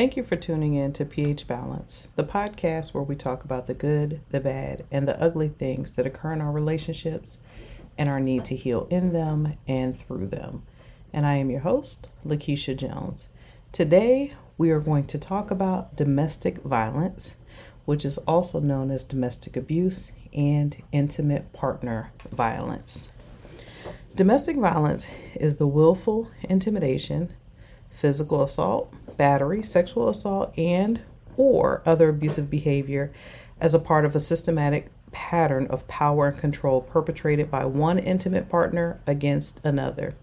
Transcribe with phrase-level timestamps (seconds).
[0.00, 3.74] Thank you for tuning in to pH Balance, the podcast where we talk about the
[3.74, 7.36] good, the bad, and the ugly things that occur in our relationships
[7.98, 10.62] and our need to heal in them and through them.
[11.12, 13.28] And I am your host, Lakeisha Jones.
[13.72, 17.34] Today, we are going to talk about domestic violence,
[17.84, 23.08] which is also known as domestic abuse and intimate partner violence.
[24.16, 27.34] Domestic violence is the willful intimidation,
[27.90, 31.02] physical assault, battery, sexual assault, and
[31.36, 33.12] or other abusive behavior
[33.60, 38.48] as a part of a systematic pattern of power and control perpetrated by one intimate
[38.48, 40.14] partner against another.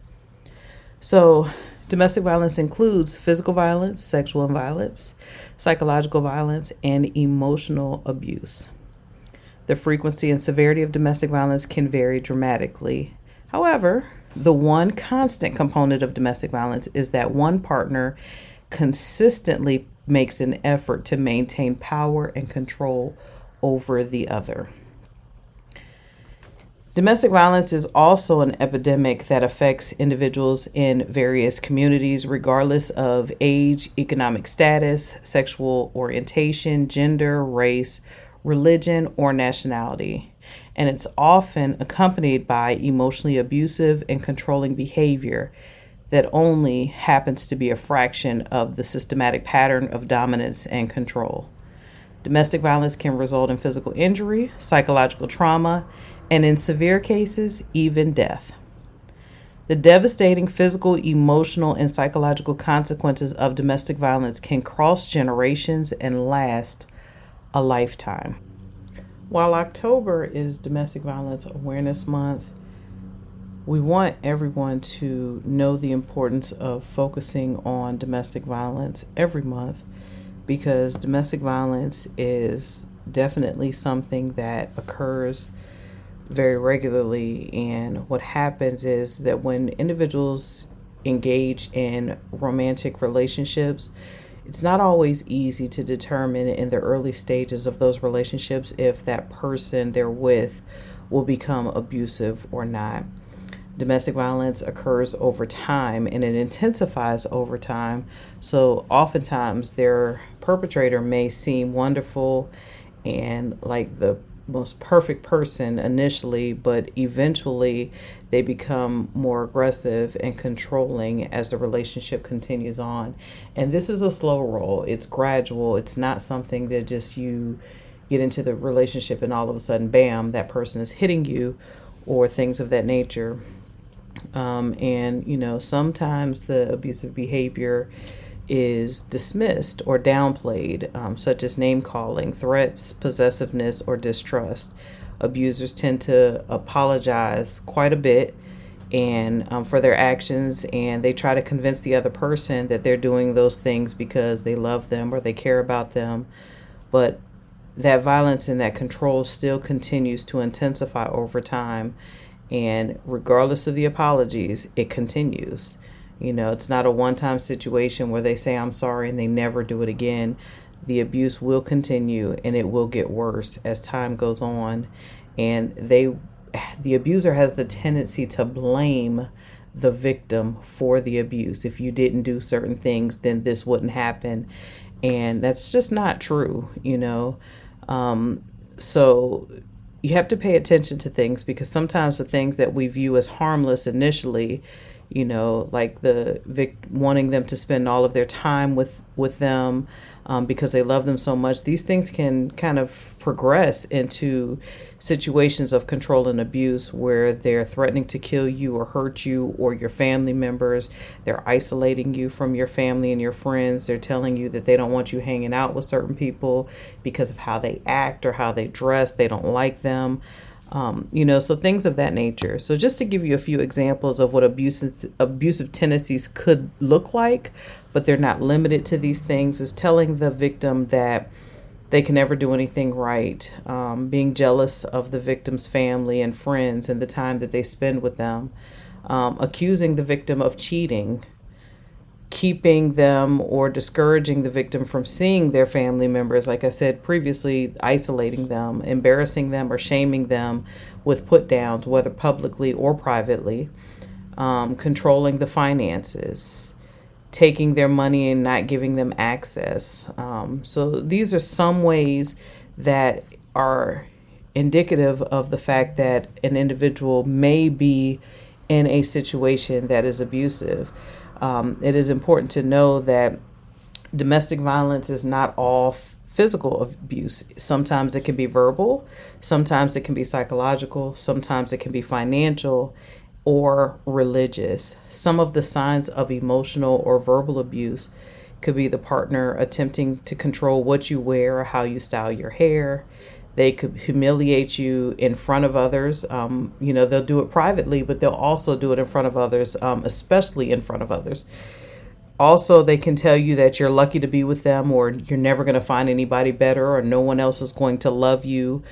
[1.00, 1.48] So,
[1.90, 5.14] domestic violence includes physical violence, sexual violence,
[5.58, 8.68] psychological violence, and emotional abuse.
[9.68, 13.14] The frequency and severity of domestic violence can vary dramatically.
[13.50, 14.06] However,
[14.36, 18.16] the one constant component of domestic violence is that one partner
[18.70, 23.16] consistently makes an effort to maintain power and control
[23.62, 24.70] over the other.
[26.98, 33.92] Domestic violence is also an epidemic that affects individuals in various communities, regardless of age,
[34.00, 38.02] economic status, sexual orientation, gender, race,
[38.44, 40.34] religion, or nationality.
[40.76, 45.52] And it's often accompanied by emotionally abusive and controlling behavior
[46.10, 51.50] that only happens to be a fraction of the systematic pattern of dominance and control.
[52.24, 55.86] Domestic violence can result in physical injury, psychological trauma,
[56.30, 58.52] and in severe cases, even death.
[59.68, 66.86] The devastating physical, emotional, and psychological consequences of domestic violence can cross generations and last
[67.54, 68.40] a lifetime.
[69.28, 72.52] While October is Domestic Violence Awareness Month,
[73.68, 79.84] we want everyone to know the importance of focusing on domestic violence every month
[80.46, 85.50] because domestic violence is definitely something that occurs
[86.30, 87.54] very regularly.
[87.54, 90.68] And what happens is that when individuals
[91.04, 93.90] engage in romantic relationships,
[94.46, 99.30] it's not always easy to determine in the early stages of those relationships if that
[99.30, 100.62] person they're with
[101.10, 103.04] will become abusive or not.
[103.78, 108.06] Domestic violence occurs over time and it intensifies over time.
[108.40, 112.50] So, oftentimes, their perpetrator may seem wonderful
[113.06, 114.18] and like the
[114.48, 117.92] most perfect person initially, but eventually
[118.32, 123.16] they become more aggressive and controlling as the relationship continues on.
[123.56, 127.60] And this is a slow roll, it's gradual, it's not something that just you
[128.10, 131.58] get into the relationship and all of a sudden, bam, that person is hitting you
[132.06, 133.40] or things of that nature.
[134.34, 137.90] Um, and, you know, sometimes the abusive behavior
[138.50, 144.72] is dismissed or downplayed, um, such as name calling, threats, possessiveness, or distrust.
[145.20, 148.36] Abusers tend to apologize quite a bit
[148.92, 152.96] and um, for their actions and they try to convince the other person that they're
[152.96, 156.26] doing those things because they love them or they care about them
[156.90, 157.20] but
[157.76, 161.94] that violence and that control still continues to intensify over time
[162.50, 165.78] and regardless of the apologies it continues
[166.20, 169.28] you know, it's not a one time situation where they say, I'm sorry, and they
[169.28, 170.36] never do it again.
[170.86, 174.88] The abuse will continue and it will get worse as time goes on.
[175.38, 176.16] And they,
[176.82, 179.28] the abuser has the tendency to blame
[179.76, 181.66] the victim for the abuse.
[181.66, 184.48] If you didn't do certain things, then this wouldn't happen.
[185.04, 187.38] And that's just not true, you know.
[187.88, 188.44] Um,
[188.78, 189.48] so
[190.02, 193.28] you have to pay attention to things because sometimes the things that we view as
[193.28, 194.62] harmless initially
[195.10, 199.40] you know like the vic wanting them to spend all of their time with with
[199.40, 199.88] them
[200.28, 201.64] um, because they love them so much.
[201.64, 204.60] These things can kind of progress into
[205.00, 209.74] situations of control and abuse where they're threatening to kill you or hurt you or
[209.74, 210.90] your family members.
[211.24, 213.88] They're isolating you from your family and your friends.
[213.88, 216.68] They're telling you that they don't want you hanging out with certain people
[217.04, 219.14] because of how they act or how they dress.
[219.14, 220.22] They don't like them
[220.72, 222.60] um, you know, so things of that nature.
[222.60, 227.14] So just to give you a few examples of what abusive abusive tendencies could look
[227.14, 227.52] like,
[227.94, 231.30] but they're not limited to these things, is telling the victim that
[231.90, 236.90] they can never do anything right, um, being jealous of the victim's family and friends
[236.90, 238.52] and the time that they spend with them,
[239.06, 241.24] um, accusing the victim of cheating,
[242.30, 247.74] keeping them or discouraging the victim from seeing their family members, like I said previously,
[247.82, 250.66] isolating them, embarrassing them, or shaming them
[251.06, 253.70] with put downs, whether publicly or privately,
[254.38, 256.76] um, controlling the finances,
[257.32, 260.12] taking their money and not giving them access.
[260.18, 262.36] Um, so these are some ways
[262.78, 263.24] that
[263.56, 264.06] are
[264.54, 268.20] indicative of the fact that an individual may be
[268.68, 270.92] in a situation that is abusive.
[271.42, 273.40] Um, it is important to know that
[274.16, 277.46] domestic violence is not all physical abuse.
[277.58, 279.08] Sometimes it can be verbal,
[279.42, 282.96] sometimes it can be psychological, sometimes it can be financial
[283.44, 284.96] or religious.
[285.10, 288.10] Some of the signs of emotional or verbal abuse
[288.62, 292.50] could be the partner attempting to control what you wear or how you style your
[292.52, 293.06] hair.
[293.58, 296.24] They could humiliate you in front of others.
[296.30, 299.36] Um, you know, they'll do it privately, but they'll also do it in front of
[299.36, 301.48] others, um, especially in front of others.
[302.40, 305.64] Also, they can tell you that you're lucky to be with them or you're never
[305.64, 308.84] going to find anybody better or no one else is going to love you,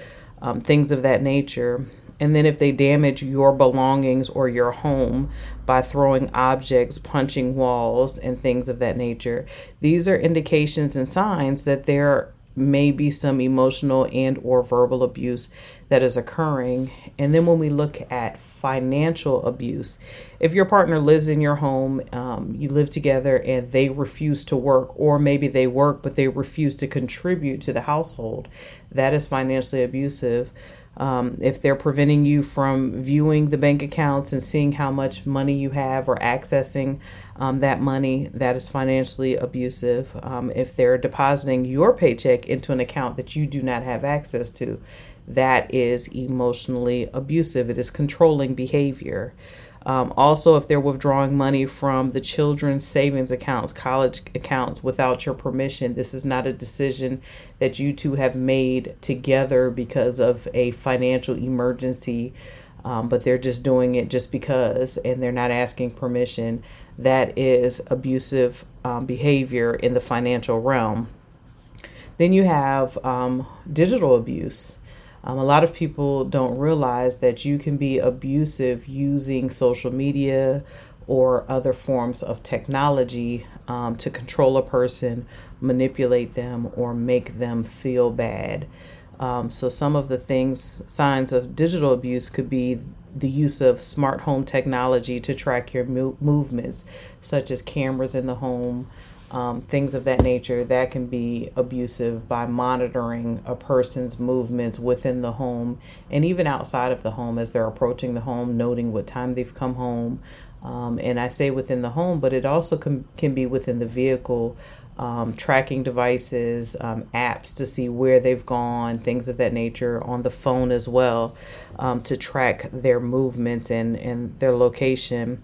[0.41, 1.85] um, things of that nature.
[2.19, 5.29] And then, if they damage your belongings or your home
[5.68, 9.45] by throwing objects, punching walls, and things of that nature,
[9.79, 15.50] these are indications and signs that they're may be some emotional and or verbal abuse
[15.90, 16.92] that is occurring.
[17.19, 20.00] And then when we look at financial abuse
[20.40, 24.56] if your partner lives in your home um, you live together and they refuse to
[24.56, 28.48] work or maybe they work but they refuse to contribute to the household
[28.92, 30.50] that is financially abusive
[30.97, 35.53] um, if they're preventing you from viewing the bank accounts and seeing how much money
[35.53, 37.00] you have or accessing
[37.36, 40.18] um, that money, that is financially abusive.
[40.24, 44.50] Um, if they're depositing your paycheck into an account that you do not have access
[44.51, 44.81] to,
[45.27, 47.69] that is emotionally abusive.
[47.69, 49.33] It is controlling behavior.
[49.85, 55.35] Um, also, if they're withdrawing money from the children's savings accounts, college accounts without your
[55.35, 57.21] permission, this is not a decision
[57.59, 62.33] that you two have made together because of a financial emergency,
[62.83, 66.63] um, but they're just doing it just because and they're not asking permission.
[66.97, 71.09] That is abusive um, behavior in the financial realm.
[72.17, 74.79] Then you have um, digital abuse.
[75.25, 80.63] Um, a lot of people don't realize that you can be abusive using social media
[81.07, 85.25] or other forms of technology um, to control a person,
[85.60, 88.68] manipulate them, or make them feel bad.
[89.19, 92.81] Um, so, some of the things, signs of digital abuse could be
[93.16, 96.86] the use of smart home technology to track your mo- movements,
[97.21, 98.89] such as cameras in the home,
[99.35, 105.21] um, things of that nature that can be abusive by monitoring a person's movements within
[105.21, 105.77] the home
[106.09, 109.53] and even outside of the home as they're approaching the home, noting what time they've
[109.53, 110.21] come home.
[110.63, 113.85] Um, and I say within the home, but it also can, can be within the
[113.85, 114.55] vehicle,
[114.97, 120.23] um, tracking devices, um, apps to see where they've gone, things of that nature, on
[120.23, 121.35] the phone as well
[121.77, 125.43] um, to track their movements and, and their location.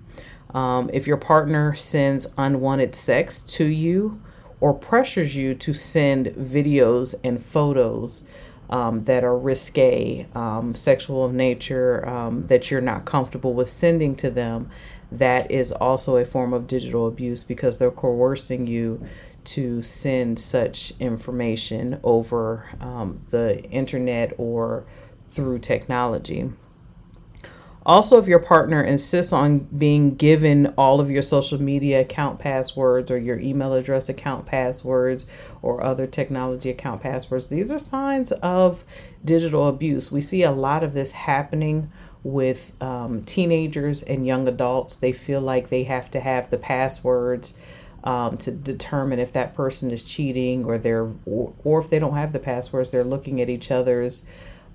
[0.54, 4.22] Um, if your partner sends unwanted sex to you
[4.60, 8.24] or pressures you to send videos and photos
[8.70, 14.16] um, that are risque, um, sexual in nature, um, that you're not comfortable with sending
[14.16, 14.70] to them,
[15.12, 19.04] that is also a form of digital abuse because they're coercing you
[19.44, 24.86] to send such information over um, the internet or
[25.30, 26.50] through technology.
[27.84, 33.10] Also, if your partner insists on being given all of your social media account passwords
[33.10, 35.26] or your email address account passwords
[35.64, 38.84] or other technology account passwords, these are signs of
[39.26, 40.12] digital abuse.
[40.12, 41.92] We see a lot of this happening
[42.24, 44.98] with um, teenagers and young adults.
[44.98, 47.56] They feel like they have to have the passwords.
[48.04, 52.16] Um, to determine if that person is cheating or they're or, or if they don't
[52.16, 54.24] have the passwords they're looking at each other's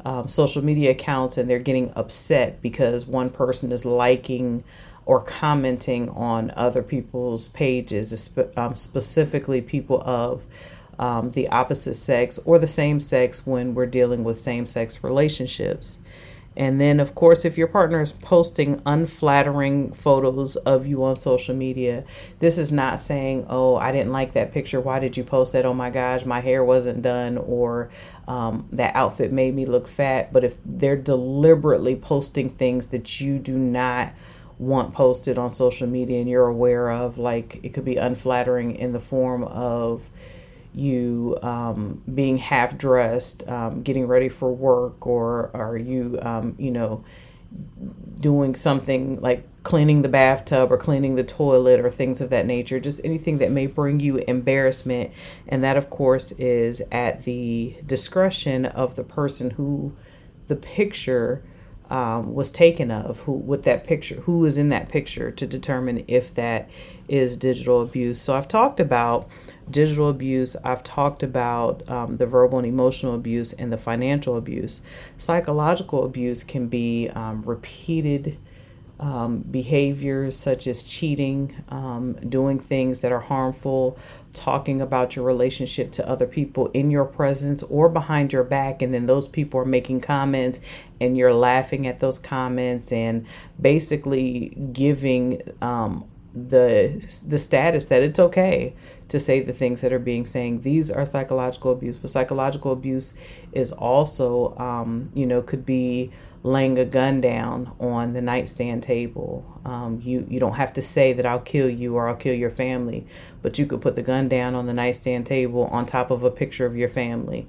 [0.04, 4.62] um, social media accounts and they're getting upset because one person is liking
[5.04, 10.44] or commenting on other people's pages, um, specifically people of
[10.98, 15.98] um, the opposite sex or the same sex when we're dealing with same sex relationships.
[16.56, 21.54] And then, of course, if your partner is posting unflattering photos of you on social
[21.54, 22.04] media,
[22.38, 24.80] this is not saying, Oh, I didn't like that picture.
[24.80, 25.66] Why did you post that?
[25.66, 27.90] Oh my gosh, my hair wasn't done, or
[28.26, 30.32] um, that outfit made me look fat.
[30.32, 34.14] But if they're deliberately posting things that you do not
[34.58, 38.92] want posted on social media and you're aware of, like it could be unflattering in
[38.92, 40.08] the form of,
[40.76, 46.70] you um, being half dressed, um, getting ready for work, or are you, um, you
[46.70, 47.02] know,
[48.20, 52.78] doing something like cleaning the bathtub or cleaning the toilet or things of that nature,
[52.78, 55.10] just anything that may bring you embarrassment.
[55.48, 59.96] And that, of course, is at the discretion of the person who
[60.46, 61.42] the picture
[61.90, 66.04] um, was taken of, who with that picture, who is in that picture to determine
[66.08, 66.68] if that
[67.08, 68.20] is digital abuse.
[68.20, 69.28] So I've talked about
[69.70, 70.56] digital abuse.
[70.64, 74.80] I've talked about um, the verbal and emotional abuse and the financial abuse.
[75.18, 78.36] Psychological abuse can be um, repeated
[78.98, 83.98] um, behaviors such as cheating, um, doing things that are harmful,
[84.32, 88.94] talking about your relationship to other people in your presence or behind your back, and
[88.94, 90.60] then those people are making comments
[91.00, 93.26] and you're laughing at those comments and
[93.60, 96.04] basically giving um,
[96.36, 98.74] the the status that it's okay
[99.08, 100.60] to say the things that are being saying.
[100.60, 103.14] These are psychological abuse but psychological abuse
[103.52, 106.10] is also um, you know could be
[106.42, 109.60] laying a gun down on the nightstand table.
[109.64, 112.50] Um, you you don't have to say that I'll kill you or I'll kill your
[112.50, 113.06] family
[113.40, 116.30] but you could put the gun down on the nightstand table on top of a
[116.30, 117.48] picture of your family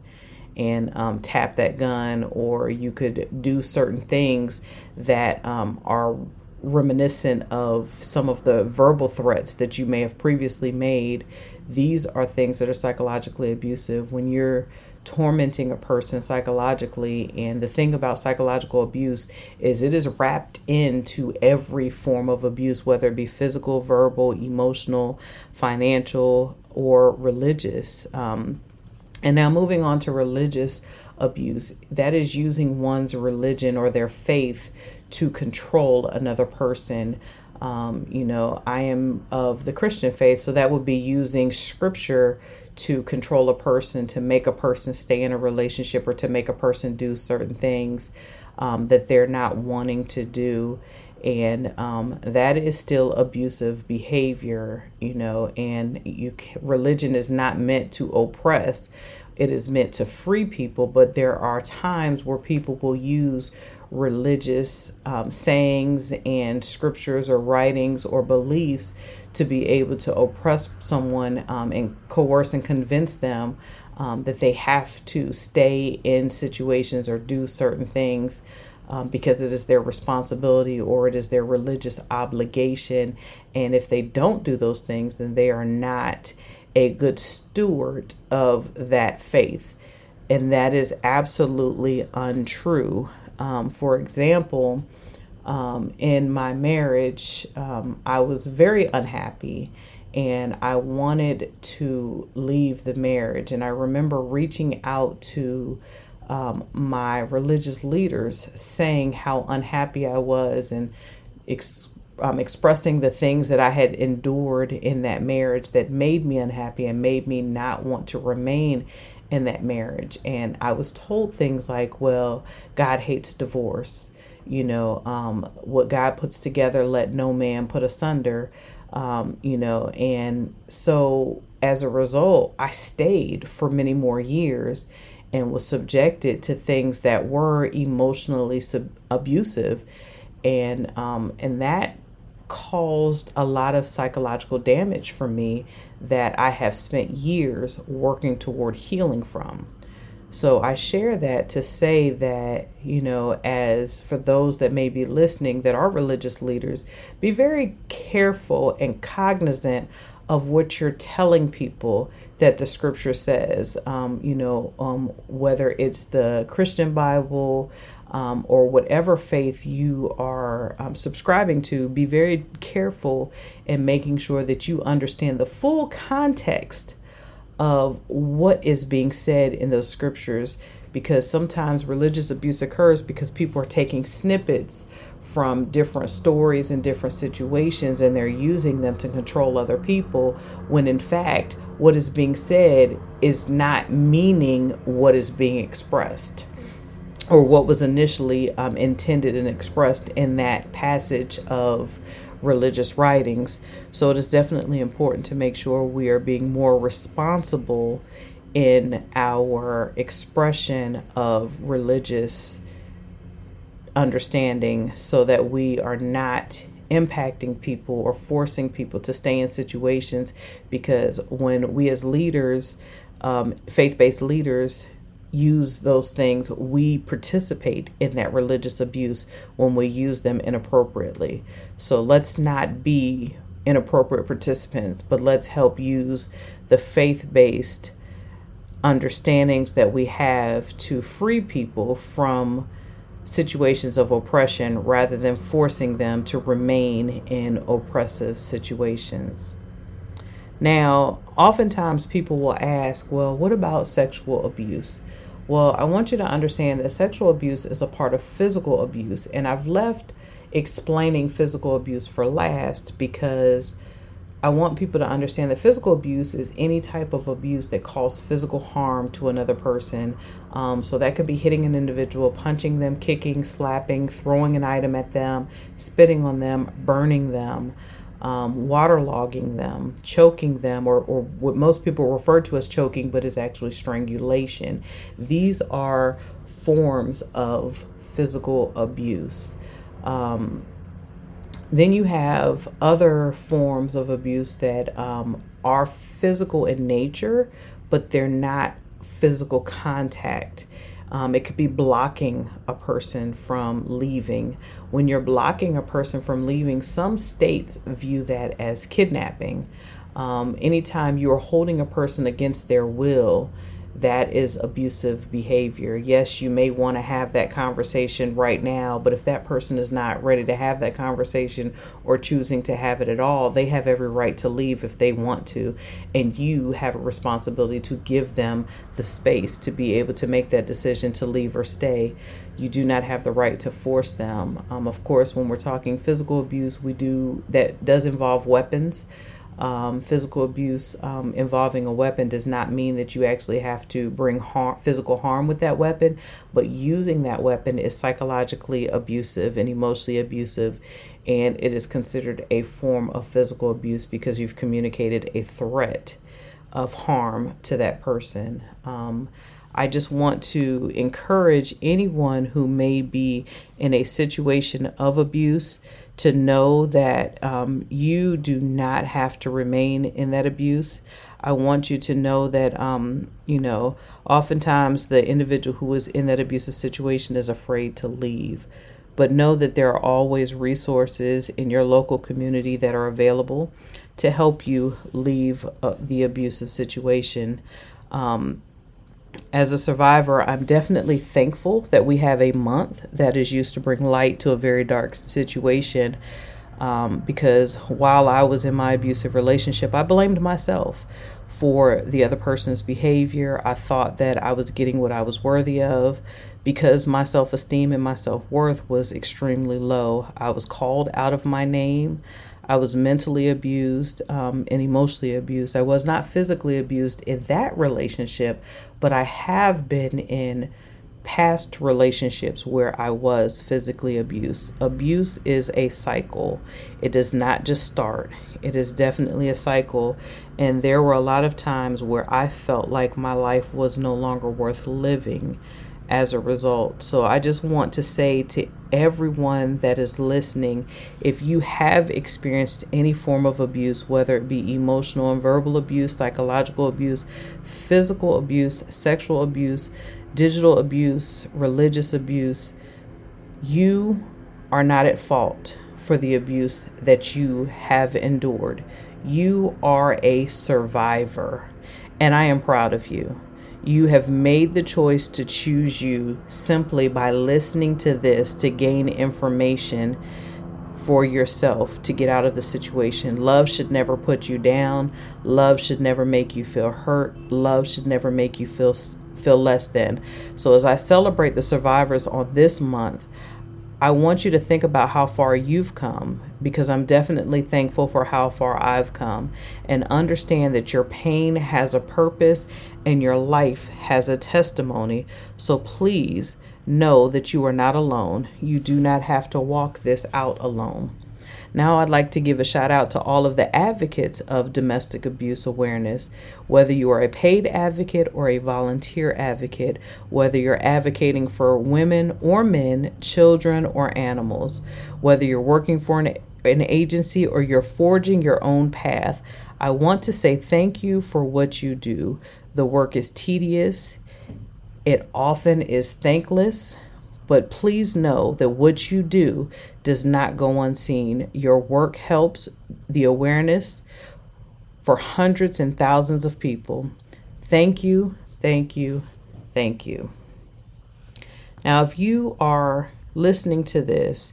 [0.56, 4.62] and um, tap that gun or you could do certain things
[4.96, 6.18] that um, are
[6.64, 11.26] reminiscent of some of the verbal threats that you may have previously made.
[11.70, 14.12] These are things that are psychologically abusive.
[14.12, 14.68] When you're
[15.04, 21.34] tormenting a person psychologically, and the thing about psychological abuse is it is wrapped into
[21.42, 25.20] every form of abuse, whether it be physical, verbal, emotional,
[25.54, 28.06] financial, or religious.
[28.14, 28.60] Um,
[29.24, 30.82] and now moving on to religious
[31.18, 34.72] abuse, that is using one's religion or their faith
[35.12, 37.20] to control another person.
[37.62, 42.40] Um, you know, I am of the Christian faith, so that would be using scripture
[42.78, 46.50] to control a person, to make a person stay in a relationship, or to make
[46.50, 48.12] a person do certain things
[48.60, 50.80] um, that they're not wanting to do.
[51.24, 55.52] And um, that is still abusive behavior, you know.
[55.58, 58.92] And you, religion is not meant to oppress;
[59.36, 60.86] it is meant to free people.
[60.86, 63.50] But there are times where people will use
[63.92, 68.94] religious um, sayings and scriptures or writings or beliefs
[69.34, 73.58] to be able to oppress someone um, and coerce and convince them
[73.98, 78.42] um, that they have to stay in situations or do certain things
[78.90, 83.18] um, because it is their responsibility or it is their religious obligation.
[83.54, 86.34] And if they don't do those things, then they are not
[86.76, 89.76] a good steward of that faith.
[90.30, 93.10] And that is absolutely untrue.
[93.40, 94.86] Um, for example,
[95.46, 99.72] um, in my marriage, um, I was very unhappy
[100.14, 103.52] and I wanted to leave the marriage.
[103.52, 105.80] And I remember reaching out to
[106.28, 110.94] um, my religious leaders saying how unhappy I was and
[111.48, 111.90] ex-
[112.20, 116.86] um, expressing the things that I had endured in that marriage that made me unhappy
[116.86, 118.88] and made me not want to remain
[119.30, 120.18] in that marriage.
[120.26, 124.12] And I was told things like, well, God hates divorce.
[124.46, 128.50] You know, um, what God puts together, let no man put asunder.
[128.94, 134.88] Um, you know, and so as a result, I stayed for many more years
[135.34, 139.84] and was subjected to things that were emotionally sub- abusive.
[140.46, 141.98] And um, and that
[142.48, 145.66] caused a lot of psychological damage for me
[146.02, 149.68] that I have spent years working toward healing from.
[150.30, 155.06] So I share that to say that, you know, as for those that may be
[155.06, 156.86] listening that are religious leaders,
[157.22, 159.90] be very careful and cognizant
[160.30, 163.78] of what you're telling people that the scripture says.
[163.86, 167.72] Um, you know, um, whether it's the Christian Bible,
[168.12, 173.32] um, or whatever faith you are um, subscribing to, be very careful
[173.66, 176.96] in making sure that you understand the full context
[177.60, 180.58] of what is being said in those scriptures.
[180.94, 184.88] Because sometimes religious abuse occurs because people are taking snippets
[185.22, 190.34] from different stories and different situations and they're using them to control other people
[190.70, 196.46] when in fact what is being said is not meaning what is being expressed
[197.30, 202.00] or what was initially um, intended and expressed in that passage of
[202.42, 203.60] religious writings.
[203.92, 208.02] So it is definitely important to make sure we are being more responsible
[208.54, 212.62] in our expression of religious
[213.96, 220.34] understanding so that we are not impacting people or forcing people to stay in situations
[220.70, 222.78] because when we as leaders
[223.22, 224.86] um, faith-based leaders
[225.32, 231.44] use those things, we participate in that religious abuse when we use them inappropriately.
[231.78, 236.30] So let's not be inappropriate participants, but let's help use
[236.70, 237.92] the faith based
[238.84, 242.70] understandings that we have to free people from
[243.26, 249.56] situations of oppression rather than forcing them to remain in oppressive situations.
[250.60, 255.02] Now, oftentimes people will ask, well, what about sexual abuse?
[255.48, 259.28] Well, I want you to understand that sexual abuse is a part of physical abuse,
[259.28, 260.14] and I've left
[260.52, 263.76] explaining physical abuse for last because
[264.44, 268.20] I want people to understand that physical abuse is any type of abuse that causes
[268.20, 270.18] physical harm to another person.
[270.52, 274.96] Um, so that could be hitting an individual, punching them, kicking, slapping, throwing an item
[274.96, 277.74] at them, spitting on them, burning them,
[278.22, 283.24] um, waterlogging them, choking them, or, or what most people refer to as choking, but
[283.24, 284.84] is actually strangulation.
[285.18, 289.56] These are forms of physical abuse.
[290.04, 290.66] Um,
[291.72, 297.52] then you have other forms of abuse that um, are physical in nature,
[297.90, 300.66] but they're not physical contact.
[301.12, 304.58] Um, it could be blocking a person from leaving.
[304.92, 309.70] When you're blocking a person from leaving, some states view that as kidnapping.
[310.16, 313.52] Um, anytime you are holding a person against their will,
[313.98, 315.98] that is abusive behavior.
[315.98, 319.92] Yes, you may want to have that conversation right now, but if that person is
[319.92, 321.74] not ready to have that conversation
[322.04, 325.12] or choosing to have it at all, they have every right to leave if they
[325.12, 325.76] want to.
[326.14, 330.50] And you have a responsibility to give them the space to be able to make
[330.50, 332.16] that decision to leave or stay.
[332.56, 334.64] You do not have the right to force them.
[334.70, 339.06] Um, of course, when we're talking physical abuse, we do that does involve weapons
[339.58, 344.10] um, physical abuse um, involving a weapon does not mean that you actually have to
[344.10, 346.18] bring harm, physical harm with that weapon,
[346.54, 350.80] but using that weapon is psychologically abusive and emotionally abusive,
[351.26, 356.18] and it is considered a form of physical abuse because you've communicated a threat
[356.72, 358.64] of harm to that person.
[358.86, 359.30] Um,
[359.74, 363.46] I just want to encourage anyone who may be
[363.78, 365.80] in a situation of abuse
[366.18, 371.02] to know that um, you do not have to remain in that abuse.
[371.40, 376.26] I want you to know that, um, you know, oftentimes the individual who is in
[376.26, 378.66] that abusive situation is afraid to leave.
[379.16, 383.72] But know that there are always resources in your local community that are available
[384.18, 387.62] to help you leave uh, the abusive situation.
[388.12, 388.62] Um,
[389.54, 393.80] as a survivor, I'm definitely thankful that we have a month that is used to
[393.80, 396.18] bring light to a very dark situation.
[396.80, 401.08] Um, because while I was in my abusive relationship, I blamed myself
[401.48, 403.62] for the other person's behavior.
[403.66, 406.22] I thought that I was getting what I was worthy of
[406.64, 410.32] because my self esteem and my self worth was extremely low.
[410.38, 412.22] I was called out of my name.
[412.68, 415.76] I was mentally abused um, and emotionally abused.
[415.76, 418.64] I was not physically abused in that relationship,
[419.00, 420.72] but I have been in
[421.28, 424.74] past relationships where I was physically abused.
[424.82, 426.62] Abuse is a cycle,
[427.02, 430.16] it does not just start, it is definitely a cycle.
[430.58, 434.16] And there were a lot of times where I felt like my life was no
[434.16, 435.60] longer worth living
[436.10, 437.04] as a result.
[437.04, 440.88] So I just want to say to everyone that is listening
[441.20, 446.16] if you have experienced any form of abuse, whether it be emotional and verbal abuse,
[446.16, 447.26] psychological abuse,
[447.64, 449.90] physical abuse, sexual abuse,
[450.34, 452.74] digital abuse, religious abuse,
[453.62, 454.24] you
[454.72, 458.84] are not at fault for the abuse that you have endured.
[459.26, 461.70] You are a survivor,
[462.20, 463.40] and I am proud of you.
[463.88, 469.08] You have made the choice to choose you simply by listening to this to gain
[469.08, 470.22] information
[470.94, 473.38] for yourself to get out of the situation.
[473.38, 475.14] Love should never put you down.
[475.46, 477.38] Love should never make you feel hurt.
[477.50, 478.94] Love should never make you feel
[479.38, 480.22] feel less than.
[480.58, 483.26] So as I celebrate the survivors on this month,
[484.00, 488.26] I want you to think about how far you've come because I'm definitely thankful for
[488.26, 489.52] how far I've come
[489.86, 492.68] and understand that your pain has a purpose
[493.08, 495.26] and your life has a testimony.
[495.58, 498.48] So please know that you are not alone.
[498.62, 501.16] You do not have to walk this out alone.
[501.78, 505.28] Now, I'd like to give a shout out to all of the advocates of domestic
[505.28, 506.32] abuse awareness,
[506.66, 510.00] whether you are a paid advocate or a volunteer advocate,
[510.32, 514.82] whether you're advocating for women or men, children or animals,
[515.22, 516.36] whether you're working for an,
[516.66, 519.40] an agency or you're forging your own path.
[519.80, 522.40] I want to say thank you for what you do.
[522.74, 524.18] The work is tedious,
[525.06, 526.98] it often is thankless
[527.48, 529.72] but please know that what you do
[530.04, 531.50] does not go unseen.
[531.54, 532.70] Your work helps
[533.10, 534.04] the awareness
[535.02, 537.10] for hundreds and thousands of people.
[537.62, 539.24] Thank you, thank you,
[539.74, 540.30] thank you.
[541.86, 544.52] Now, if you are listening to this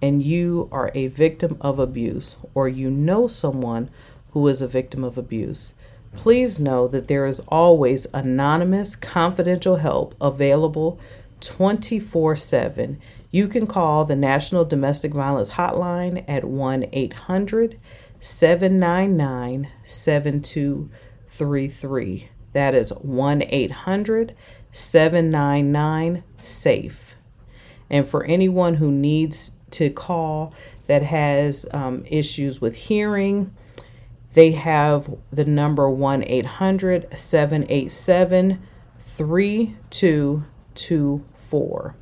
[0.00, 3.90] and you are a victim of abuse or you know someone
[4.30, 5.72] who is a victim of abuse,
[6.14, 11.00] please know that there is always anonymous, confidential help available
[11.40, 13.00] 24 7.
[13.30, 17.78] You can call the National Domestic Violence Hotline at 1 800
[18.20, 22.28] 799 7233.
[22.52, 24.34] That is 1 800
[24.72, 27.16] 799 SAFE.
[27.90, 30.54] And for anyone who needs to call
[30.86, 33.52] that has um, issues with hearing,
[34.34, 38.62] they have the number 1 800 787
[40.76, 41.96] 3224.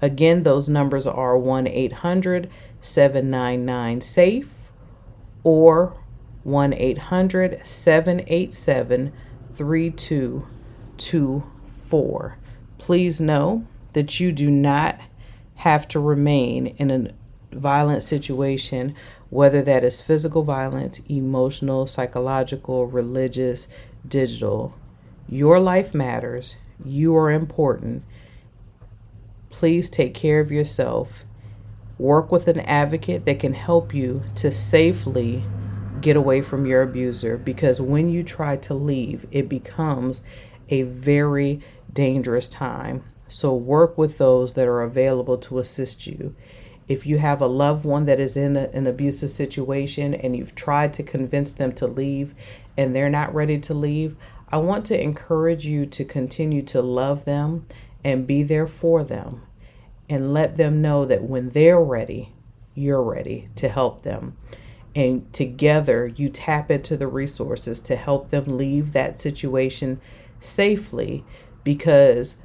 [0.00, 2.48] Again, those numbers are 1 800
[2.80, 4.70] 799 SAFE
[5.42, 6.00] or
[6.44, 9.12] 1 800 787
[9.52, 12.38] 3224.
[12.78, 15.00] Please know that you do not
[15.56, 17.08] have to remain in a
[17.52, 18.94] violent situation,
[19.30, 23.66] whether that is physical violence, emotional, psychological, religious,
[24.06, 24.74] digital.
[25.28, 26.56] Your life matters.
[26.84, 28.04] You are important.
[29.50, 31.24] Please take care of yourself.
[31.98, 35.44] Work with an advocate that can help you to safely
[36.00, 40.20] get away from your abuser because when you try to leave, it becomes
[40.68, 41.60] a very
[41.92, 43.02] dangerous time.
[43.28, 46.34] So, work with those that are available to assist you.
[46.86, 50.54] If you have a loved one that is in a, an abusive situation and you've
[50.54, 52.34] tried to convince them to leave
[52.76, 54.16] and they're not ready to leave,
[54.50, 57.66] I want to encourage you to continue to love them
[58.02, 59.42] and be there for them
[60.08, 62.32] and let them know that when they're ready,
[62.74, 64.36] you're ready to help them.
[64.94, 70.00] And together, you tap into the resources to help them leave that situation
[70.40, 71.24] safely
[71.62, 72.36] because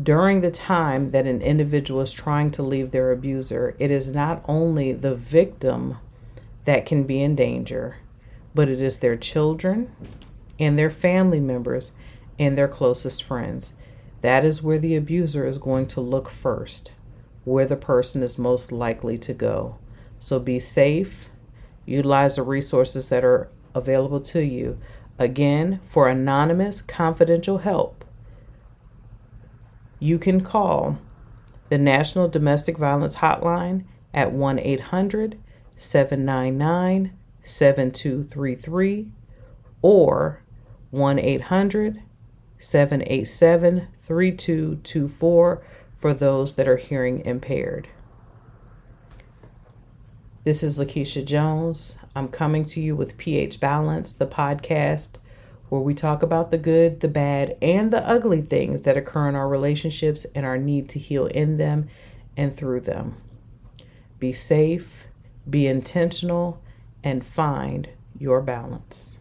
[0.00, 4.44] during the time that an individual is trying to leave their abuser, it is not
[4.46, 5.96] only the victim
[6.64, 7.96] that can be in danger,
[8.54, 9.90] but it is their children
[10.58, 11.92] and their family members
[12.38, 13.74] and their closest friends.
[14.20, 16.92] That is where the abuser is going to look first,
[17.44, 19.78] where the person is most likely to go.
[20.18, 21.30] So be safe,
[21.84, 24.78] utilize the resources that are available to you.
[25.18, 28.02] Again, for anonymous, confidential help
[30.02, 30.98] you can call
[31.68, 35.38] the National Domestic Violence Hotline at 1 800
[35.76, 39.08] 799 7233
[39.80, 40.41] or
[40.92, 42.02] 1 800
[42.58, 45.62] 787 3224
[45.96, 47.88] for those that are hearing impaired.
[50.44, 51.96] This is Lakeisha Jones.
[52.14, 55.12] I'm coming to you with PH Balance, the podcast
[55.70, 59.34] where we talk about the good, the bad, and the ugly things that occur in
[59.34, 61.88] our relationships and our need to heal in them
[62.36, 63.16] and through them.
[64.18, 65.06] Be safe,
[65.48, 66.62] be intentional,
[67.02, 69.18] and find your balance.